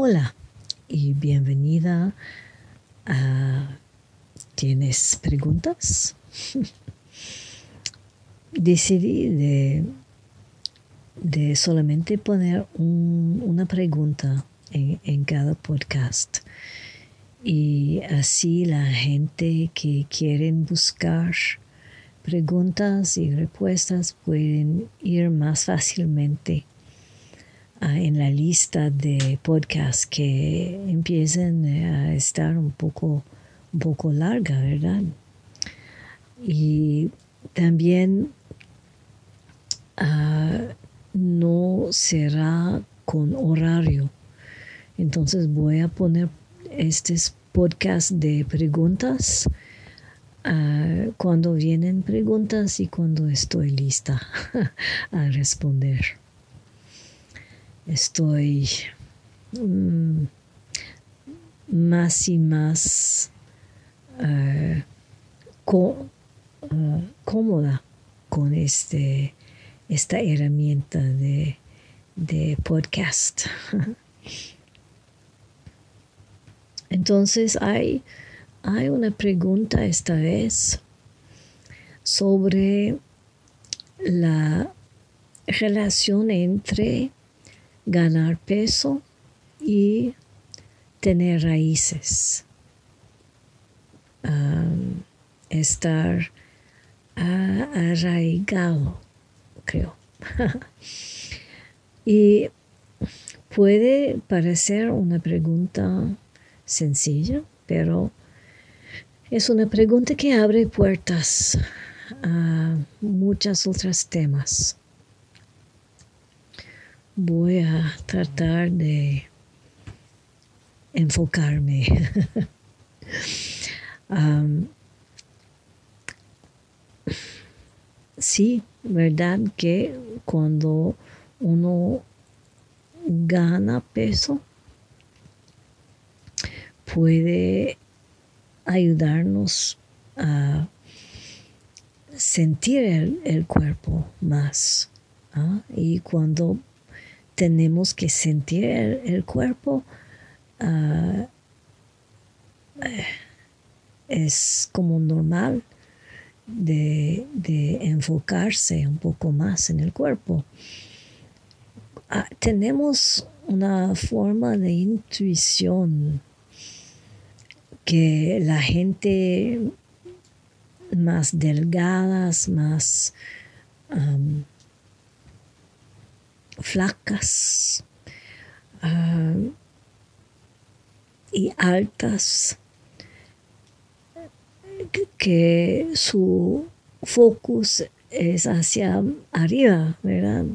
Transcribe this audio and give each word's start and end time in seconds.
Hola 0.00 0.32
y 0.86 1.12
bienvenida 1.14 2.14
a 3.04 3.78
¿Tienes 4.54 5.18
preguntas? 5.20 6.14
Decidí 8.52 9.84
de, 11.20 11.56
solamente 11.56 12.16
poner 12.16 12.68
una 12.76 13.66
pregunta 13.66 14.46
en, 14.70 15.00
en 15.02 15.24
cada 15.24 15.54
podcast 15.54 16.46
y 17.42 18.02
así 18.02 18.66
la 18.66 18.86
gente 18.86 19.72
que 19.74 20.06
quieren 20.08 20.64
buscar 20.64 21.34
preguntas 22.22 23.18
y 23.18 23.34
respuestas 23.34 24.16
pueden 24.24 24.88
ir 25.02 25.28
más 25.30 25.64
fácilmente 25.64 26.66
en 27.80 28.18
la 28.18 28.30
lista 28.30 28.90
de 28.90 29.38
podcasts 29.42 30.06
que 30.06 30.74
empiecen 30.88 31.64
a 31.64 32.14
estar 32.14 32.56
un 32.58 32.70
poco, 32.70 33.22
poco 33.78 34.12
larga, 34.12 34.60
¿verdad? 34.60 35.02
Y 36.42 37.10
también 37.52 38.32
ah, 39.96 40.68
no 41.12 41.86
será 41.90 42.82
con 43.04 43.34
horario. 43.34 44.10
Entonces 44.96 45.52
voy 45.52 45.80
a 45.80 45.88
poner 45.88 46.28
estos 46.70 47.34
podcasts 47.52 48.18
de 48.18 48.44
preguntas 48.44 49.48
ah, 50.44 51.06
cuando 51.16 51.54
vienen 51.54 52.02
preguntas 52.02 52.80
y 52.80 52.88
cuando 52.88 53.28
estoy 53.28 53.70
lista 53.70 54.20
a 55.12 55.28
responder 55.28 56.18
estoy 57.88 58.68
mm, 59.52 60.24
más 61.68 62.28
y 62.28 62.38
más 62.38 63.30
eh, 64.20 64.84
eh, 65.66 67.08
cómoda 67.24 67.82
con 68.28 68.54
este, 68.54 69.34
esta 69.88 70.20
herramienta 70.20 71.00
de, 71.00 71.56
de 72.14 72.58
podcast. 72.62 73.46
Entonces 76.90 77.56
hay, 77.60 78.02
hay 78.62 78.88
una 78.90 79.10
pregunta 79.10 79.84
esta 79.84 80.14
vez 80.14 80.80
sobre 82.02 82.98
la 83.98 84.72
relación 85.46 86.30
entre 86.30 87.10
ganar 87.88 88.38
peso 88.38 89.02
y 89.60 90.14
tener 91.00 91.42
raíces. 91.42 92.44
estar 95.48 96.30
arraigado, 97.16 99.00
creo. 99.64 99.96
y 102.04 102.50
puede 103.54 104.20
parecer 104.28 104.90
una 104.90 105.18
pregunta 105.18 106.04
sencilla, 106.66 107.42
pero 107.66 108.10
es 109.30 109.48
una 109.48 109.66
pregunta 109.66 110.14
que 110.14 110.34
abre 110.34 110.66
puertas 110.66 111.58
a 112.22 112.76
muchos 113.00 113.66
otros 113.66 114.06
temas 114.06 114.77
voy 117.20 117.58
a 117.58 117.96
tratar 118.06 118.70
de 118.70 119.26
enfocarme. 120.92 121.84
sí, 128.18 128.62
¿verdad? 128.84 129.40
Que 129.56 129.98
cuando 130.24 130.94
uno 131.40 132.02
gana 133.04 133.80
peso, 133.80 134.40
puede 136.84 137.78
ayudarnos 138.64 139.76
a 140.16 140.68
sentir 142.14 143.18
el, 143.24 143.44
cuerpo 143.48 144.06
más. 144.20 144.88
¿ah? 145.32 145.62
Y 145.74 145.98
cuando 145.98 146.58
tenemos 147.38 147.94
que 147.94 148.08
sentir 148.08 148.64
el, 148.64 149.24
cuerpo. 149.24 149.84
Ah, 150.58 151.28
eh, 152.82 153.04
es 154.08 154.68
como 154.72 154.98
normal 154.98 155.62
de, 156.48 157.28
enfocarse 157.80 158.88
un 158.88 158.98
poco 158.98 159.30
más 159.30 159.70
en 159.70 159.78
el 159.78 159.92
cuerpo. 159.92 160.44
Ah, 162.10 162.26
tenemos 162.40 163.28
una 163.46 163.94
forma 163.94 164.56
de 164.56 164.72
intuición 164.72 166.20
que 167.84 168.40
la 168.42 168.60
gente 168.60 169.60
más 170.90 171.38
delgadas, 171.38 172.48
más 172.48 173.14
flacas 176.60 177.84
ah, 178.82 179.34
y 181.32 181.52
altas, 181.56 182.58
que 185.18 185.90
su 185.94 186.66
focus 187.02 187.84
es 188.10 188.46
hacia 188.46 189.02
arriba, 189.32 189.98
¿verdad? 190.02 190.46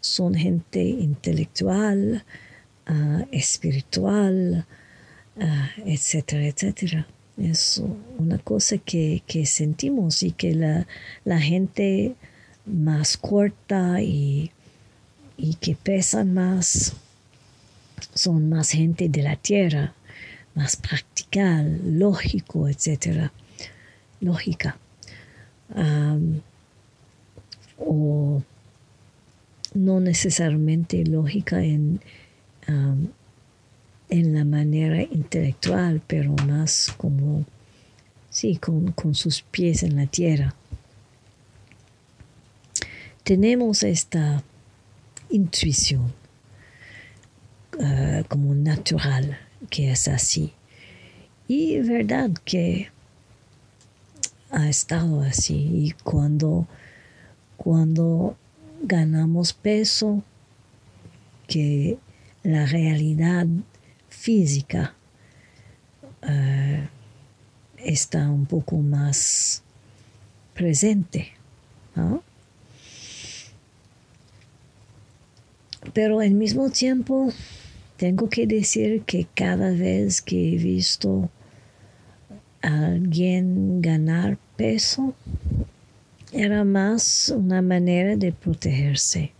Son 0.00 0.34
gente 0.34 0.82
intelectual, 0.82 2.24
ah, 2.86 3.26
espiritual, 3.30 4.66
ah, 5.38 5.70
etcétera, 5.84 6.46
etcétera. 6.46 7.06
Es 7.36 7.82
una 8.18 8.38
cosa 8.38 8.78
que, 8.78 9.22
sentimos 9.46 10.22
y 10.22 10.32
que 10.32 10.54
la, 10.54 10.86
la 11.24 11.40
gente 11.40 12.14
más 12.66 13.16
corta 13.16 14.02
y 14.02 14.52
y 15.40 15.54
que 15.54 15.74
pesan 15.74 16.34
más 16.34 16.94
son 18.14 18.48
más 18.48 18.70
gente 18.70 19.08
de 19.08 19.22
la 19.22 19.36
tierra, 19.36 19.94
más 20.54 20.76
practical, 20.76 21.98
lógico, 21.98 22.68
etc. 22.68 23.30
Lógica. 24.20 24.76
o 27.78 28.42
no 29.72 30.00
necesariamente 30.00 31.04
lógica 31.04 31.62
en, 31.62 32.00
en 32.66 34.34
la 34.34 34.44
manera 34.44 35.02
intelectual, 35.02 36.02
pero 36.06 36.32
más 36.46 36.92
como, 36.96 37.44
sí, 38.28 38.56
con, 38.56 38.92
con 38.92 39.14
sus 39.14 39.42
pies 39.42 39.84
en 39.84 39.96
la 39.96 40.06
tierra. 40.06 40.54
Tenemos 43.22 43.84
esta 43.84 44.42
intuición 45.30 46.12
uh, 47.78 48.24
como 48.28 48.54
natural 48.54 49.38
que 49.68 49.90
es 49.90 50.08
así. 50.08 50.52
Y 51.48 51.80
verdad 51.80 52.30
que 52.44 52.90
ha 54.50 54.68
estado 54.68 55.22
así. 55.22 55.54
Y 55.54 55.92
cuando, 56.02 56.66
cuando 57.56 58.36
ganamos 58.82 59.52
peso, 59.52 60.22
que 61.46 61.98
la 62.44 62.64
realidad 62.66 63.46
física 64.08 64.94
uh, 66.22 66.86
está 67.76 68.30
un 68.30 68.46
poco 68.46 68.78
más 68.78 69.62
presente. 70.54 71.32
¿no? 71.96 72.22
Pero 75.92 76.20
al 76.20 76.32
mismo 76.32 76.70
tiempo, 76.70 77.32
tengo 77.96 78.28
que 78.28 78.46
decir 78.46 79.02
que 79.02 79.26
cada 79.34 79.70
vez 79.70 80.22
que 80.22 80.54
he 80.54 80.56
visto 80.56 81.30
a 82.62 82.86
alguien 82.86 83.80
ganar 83.80 84.38
peso, 84.56 85.14
era 86.32 86.64
más 86.64 87.32
una 87.34 87.60
manera 87.62 88.16
de 88.16 88.32
protegerse. 88.32 89.32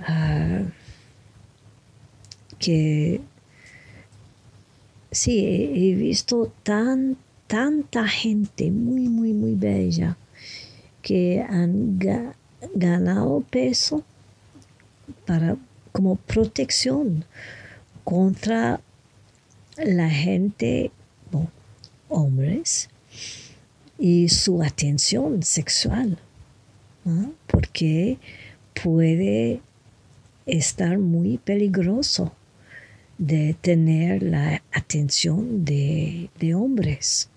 Ah, 0.00 0.62
que 2.58 3.20
sí, 5.10 5.44
he 5.44 5.94
visto 5.94 6.52
tan, 6.62 7.16
tanta 7.46 8.06
gente 8.08 8.70
muy, 8.70 9.08
muy, 9.08 9.32
muy 9.32 9.54
bella 9.54 10.16
que 11.02 11.40
han 11.40 11.98
ganado 12.74 13.44
peso 13.50 14.04
para 15.26 15.56
como 15.92 16.16
protección 16.16 17.24
contra 18.04 18.80
la 19.76 20.08
gente, 20.08 20.90
hombres, 22.08 22.88
y 23.98 24.28
su 24.28 24.62
atención 24.62 25.42
sexual, 25.42 26.18
porque 27.46 28.18
puede 28.82 29.60
estar 30.46 30.98
muy 30.98 31.38
peligroso 31.38 32.32
de 33.18 33.54
tener 33.60 34.22
la 34.22 34.62
atención 34.72 35.64
de, 35.64 36.30
hombres. 36.54 37.28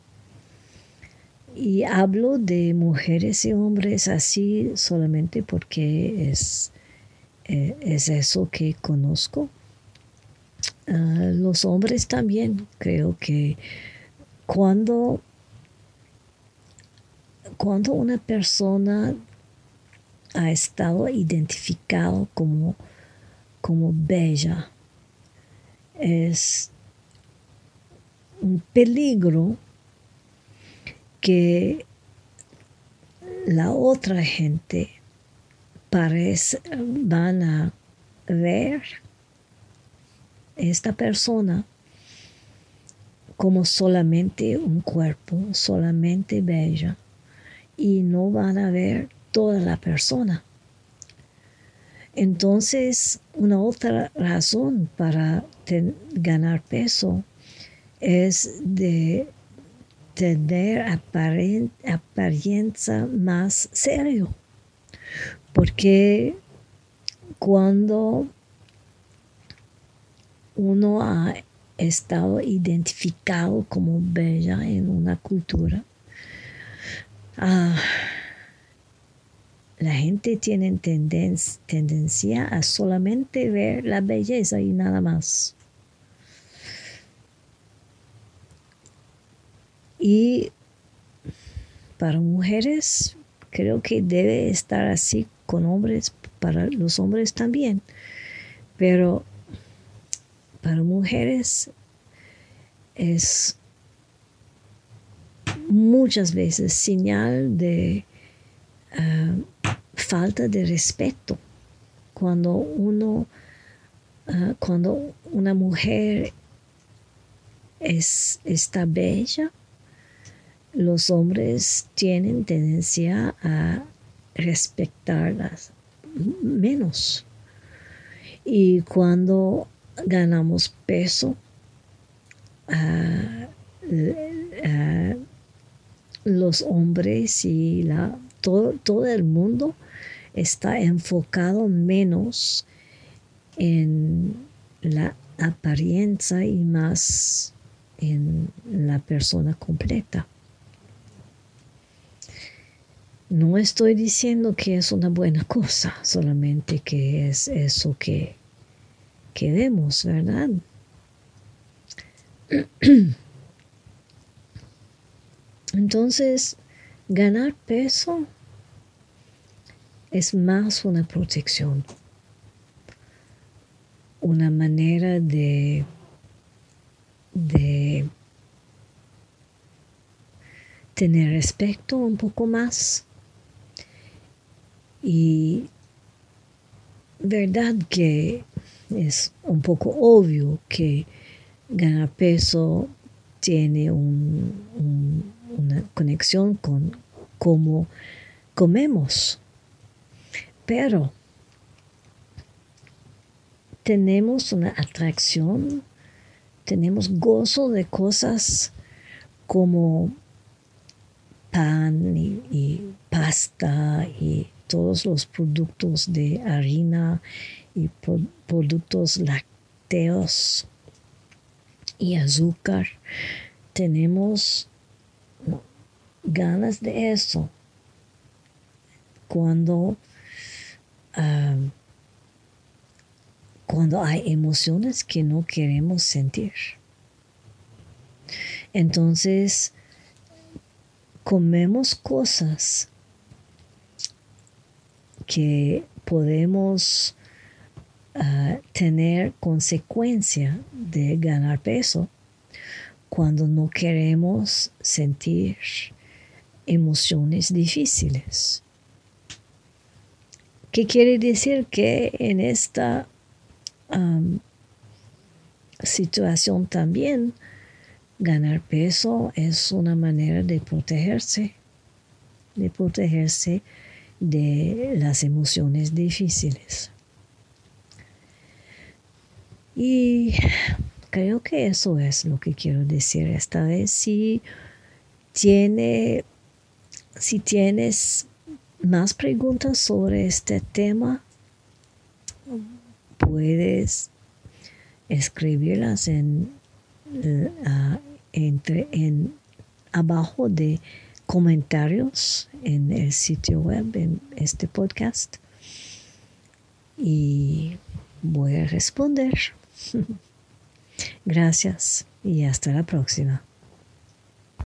Y 1.56 1.84
hablo 1.84 2.38
de 2.40 2.74
mujeres 2.74 3.46
y 3.46 3.54
hombres 3.54 4.08
así 4.08 4.72
solamente 4.76 5.44
porque 5.44 6.30
es, 6.32 6.72
eh, 7.46 7.76
es 7.82 8.10
eso 8.10 8.50
que 8.52 8.74
conozco. 8.74 9.50
Ah, 10.88 11.30
los 11.34 11.64
hombres 11.66 12.08
también 12.08 12.68
creo 12.80 13.16
que 13.20 13.58
cuando, 14.46 15.22
cuando 17.58 17.94
una 17.94 18.18
persona 18.18 19.16
ha 20.34 20.52
estado 20.52 21.08
identificado 21.08 22.28
como, 22.34 22.76
como 23.62 23.92
bella, 23.94 24.72
es 26.00 26.72
un 28.42 28.62
peligro 28.74 29.56
que 31.24 31.86
la 33.48 33.72
otra 33.72 34.22
gente 34.24 34.90
parece, 35.90 36.60
van 36.78 37.44
a 37.44 37.74
ver 38.28 38.82
esta 40.58 40.92
persona 40.92 41.66
como 43.38 43.64
solamente 43.64 44.58
un 44.58 44.82
cuerpo, 44.82 45.38
solamente 45.54 46.42
bella, 46.42 46.98
y 47.78 48.02
no 48.02 48.30
van 48.30 48.58
a 48.58 48.70
ver 48.70 49.08
toda 49.32 49.60
la 49.60 49.78
persona. 49.78 50.44
Entonces, 52.16 53.22
una 53.34 53.62
otra 53.62 54.12
razón 54.14 54.90
para 54.98 55.46
ganar 56.12 56.62
peso 56.64 57.24
es 58.02 58.60
de 58.62 59.30
tener 60.14 61.00
apariencia 61.86 63.06
más 63.06 63.70
serio. 63.72 64.30
Porque 65.54 66.36
cuando 67.40 68.28
uno 70.56 71.02
ha 71.02 71.34
estado 71.78 72.42
identificado 72.42 73.66
como 73.70 74.00
bella 74.02 74.68
en 74.68 74.90
una 74.90 75.18
cultura, 75.18 75.84
ah, 77.38 77.76
la 79.80 79.94
gente 79.94 80.38
tiene 80.38 80.78
tendencia 80.78 82.48
a 82.48 82.64
solamente 82.64 83.50
ver 83.50 83.84
la 83.84 84.02
belleza 84.02 84.62
y 84.62 84.70
nada 84.70 85.02
más. 85.02 85.56
Y 90.06 90.52
para 91.98 92.20
mujeres 92.20 93.16
creo 93.52 93.82
que 93.82 94.02
debe 94.02 94.50
estar 94.50 94.86
así 94.88 95.28
con 95.46 95.66
hombres, 95.66 96.14
para 96.42 96.66
los 96.68 97.00
hombres 97.00 97.34
también. 97.34 97.82
Pero 98.76 99.24
para 100.62 100.84
mujeres 100.84 101.70
es 102.96 103.58
muchas 105.70 106.34
veces 106.36 106.74
señal 106.74 107.58
de 107.58 108.04
ah, 108.98 109.36
falta 109.96 110.50
de 110.50 110.66
respeto 110.66 111.38
cuando 112.14 112.52
uno, 112.56 113.26
ah, 114.28 114.54
cuando 114.60 115.14
una 115.32 115.54
mujer 115.54 116.34
es, 117.80 118.42
está 118.44 118.84
bella, 118.86 119.50
los 120.74 121.10
hombres 121.10 121.88
tienen 121.96 122.46
tendencia 122.46 123.36
a 123.44 123.84
respetarlas 124.36 125.72
menos. 126.42 127.26
Y 128.46 128.82
cuando 128.82 129.68
ganamos 130.06 130.74
peso, 130.86 131.36
ah, 132.68 133.48
ah, 134.66 135.14
los 136.24 136.62
hombres 136.64 137.46
y 137.46 137.84
la, 137.84 138.18
todo, 138.42 138.74
todo 138.84 139.06
el 139.06 139.24
mundo 139.24 139.76
está 140.34 140.80
enfocado 140.80 141.68
menos 141.68 142.66
en 143.58 144.36
la 144.82 145.16
apariencia 145.38 146.44
y 146.44 146.56
más 146.56 147.54
en 148.00 148.50
la 148.70 149.00
persona 149.00 149.54
completa. 149.54 150.28
No 153.34 153.58
estoy 153.58 153.96
diciendo 153.96 154.54
que 154.56 154.78
es 154.78 154.92
una 154.92 155.10
buena 155.10 155.44
cosa, 155.48 155.96
solamente 156.04 156.78
que 156.78 157.30
es 157.30 157.48
eso 157.48 157.96
que, 157.98 158.36
que 159.34 159.52
vemos, 159.52 160.06
¿verdad? 160.06 160.50
Entonces, 165.74 166.58
ganar 167.10 167.56
peso 167.56 168.28
es 170.12 170.36
más 170.36 170.86
una 170.86 171.04
protección, 171.04 171.84
una 174.22 174.52
manera 174.52 175.20
de, 175.20 175.84
de 177.34 178.08
tener 180.94 181.32
respeto 181.32 181.98
un 181.98 182.16
poco 182.16 182.46
más 182.46 183.08
y 185.04 185.70
verdad 187.20 187.76
que 187.90 188.44
es 188.96 189.34
un 189.44 189.62
poco 189.62 189.90
obvio 189.90 190.60
que 190.70 191.06
ganar 191.70 192.10
peso 192.10 192.88
tiene 193.40 193.92
una 193.92 195.84
conexión 195.94 196.56
con 196.56 196.96
cómo 197.38 197.88
comemos. 198.56 199.40
Pero 200.66 201.12
tenemos 203.84 204.54
una 204.54 204.70
atracción, 204.70 205.84
tenemos 206.64 207.20
gozo 207.20 207.70
de 207.70 207.84
cosas 207.86 208.72
como 209.46 210.14
pan 211.52 212.16
y, 212.18 212.94
pasta 213.10 214.08
y 214.20 214.48
todos 214.68 215.06
los 215.06 215.26
productos 215.26 216.12
de 216.12 216.42
harina 216.44 217.22
y 217.76 217.90
productos 218.48 219.18
lácteos 219.18 220.68
y 221.98 222.16
azúcar. 222.16 222.88
Tenemos 223.74 224.68
ganas 226.24 226.82
de 226.82 227.12
eso 227.12 227.50
cuando 229.28 229.98
cuando 233.68 234.04
hay 234.04 234.32
emociones 234.32 235.04
que 235.04 235.24
no 235.24 235.46
queremos 235.46 236.04
sentir. 236.04 236.54
Entonces, 238.72 239.74
comemos 241.24 241.96
cosas 241.96 242.90
que 245.26 245.86
podemos 246.06 247.16
ah, 248.16 248.58
tener 248.72 249.34
consecuencia 249.40 250.60
de 250.72 251.18
ganar 251.18 251.60
peso 251.60 252.10
cuando 253.10 253.48
no 253.48 253.70
queremos 253.70 254.72
sentir 254.82 255.58
emociones 256.66 257.54
difíciles. 257.54 258.64
¿Qué 260.72 260.88
quiere 260.88 261.20
decir 261.20 261.68
que 261.68 262.12
en 262.18 262.40
esta 262.40 263.08
situación 265.84 266.66
también 266.66 267.34
ganar 268.18 268.62
peso 268.62 269.32
es 269.36 269.72
una 269.72 269.96
manera 269.96 270.42
de 270.42 270.60
protegerse, 270.60 271.54
de 272.56 272.70
protegerse 272.70 273.62
de 274.24 274.96
las 274.98 275.26
emociones 275.26 275.94
difíciles. 275.94 276.92
Y 279.76 280.34
creo 281.10 281.42
que 281.42 281.68
eso 281.68 282.00
es 282.00 282.24
lo 282.24 282.40
que 282.40 282.54
quiero 282.54 282.86
decir 282.86 283.28
esta 283.28 283.66
vez. 283.66 283.92
Si 283.92 284.42
tiene, 285.34 286.24
si 287.16 287.40
tienes 287.40 288.28
más 288.82 289.14
preguntas 289.14 289.78
sobre 289.78 290.26
este 290.26 290.62
tema, 290.62 291.22
puedes 293.18 294.10
escribirlas 295.10 296.08
en, 296.08 296.50
uh, 297.14 297.98
entre, 298.32 298.88
en 298.92 299.34
abajo 299.92 300.48
de 300.48 300.80
comentarios 301.26 302.50
en 302.64 302.92
el 302.92 303.12
sitio 303.12 303.60
web, 303.60 303.96
en 303.96 304.22
este 304.36 304.68
podcast. 304.68 305.38
Y 306.98 307.78
voy 308.22 308.56
a 308.56 308.68
responder. 308.68 309.34
Gracias 311.26 312.06
y 312.24 312.44
hasta 312.44 312.72
la 312.72 312.84
próxima. 312.84 313.44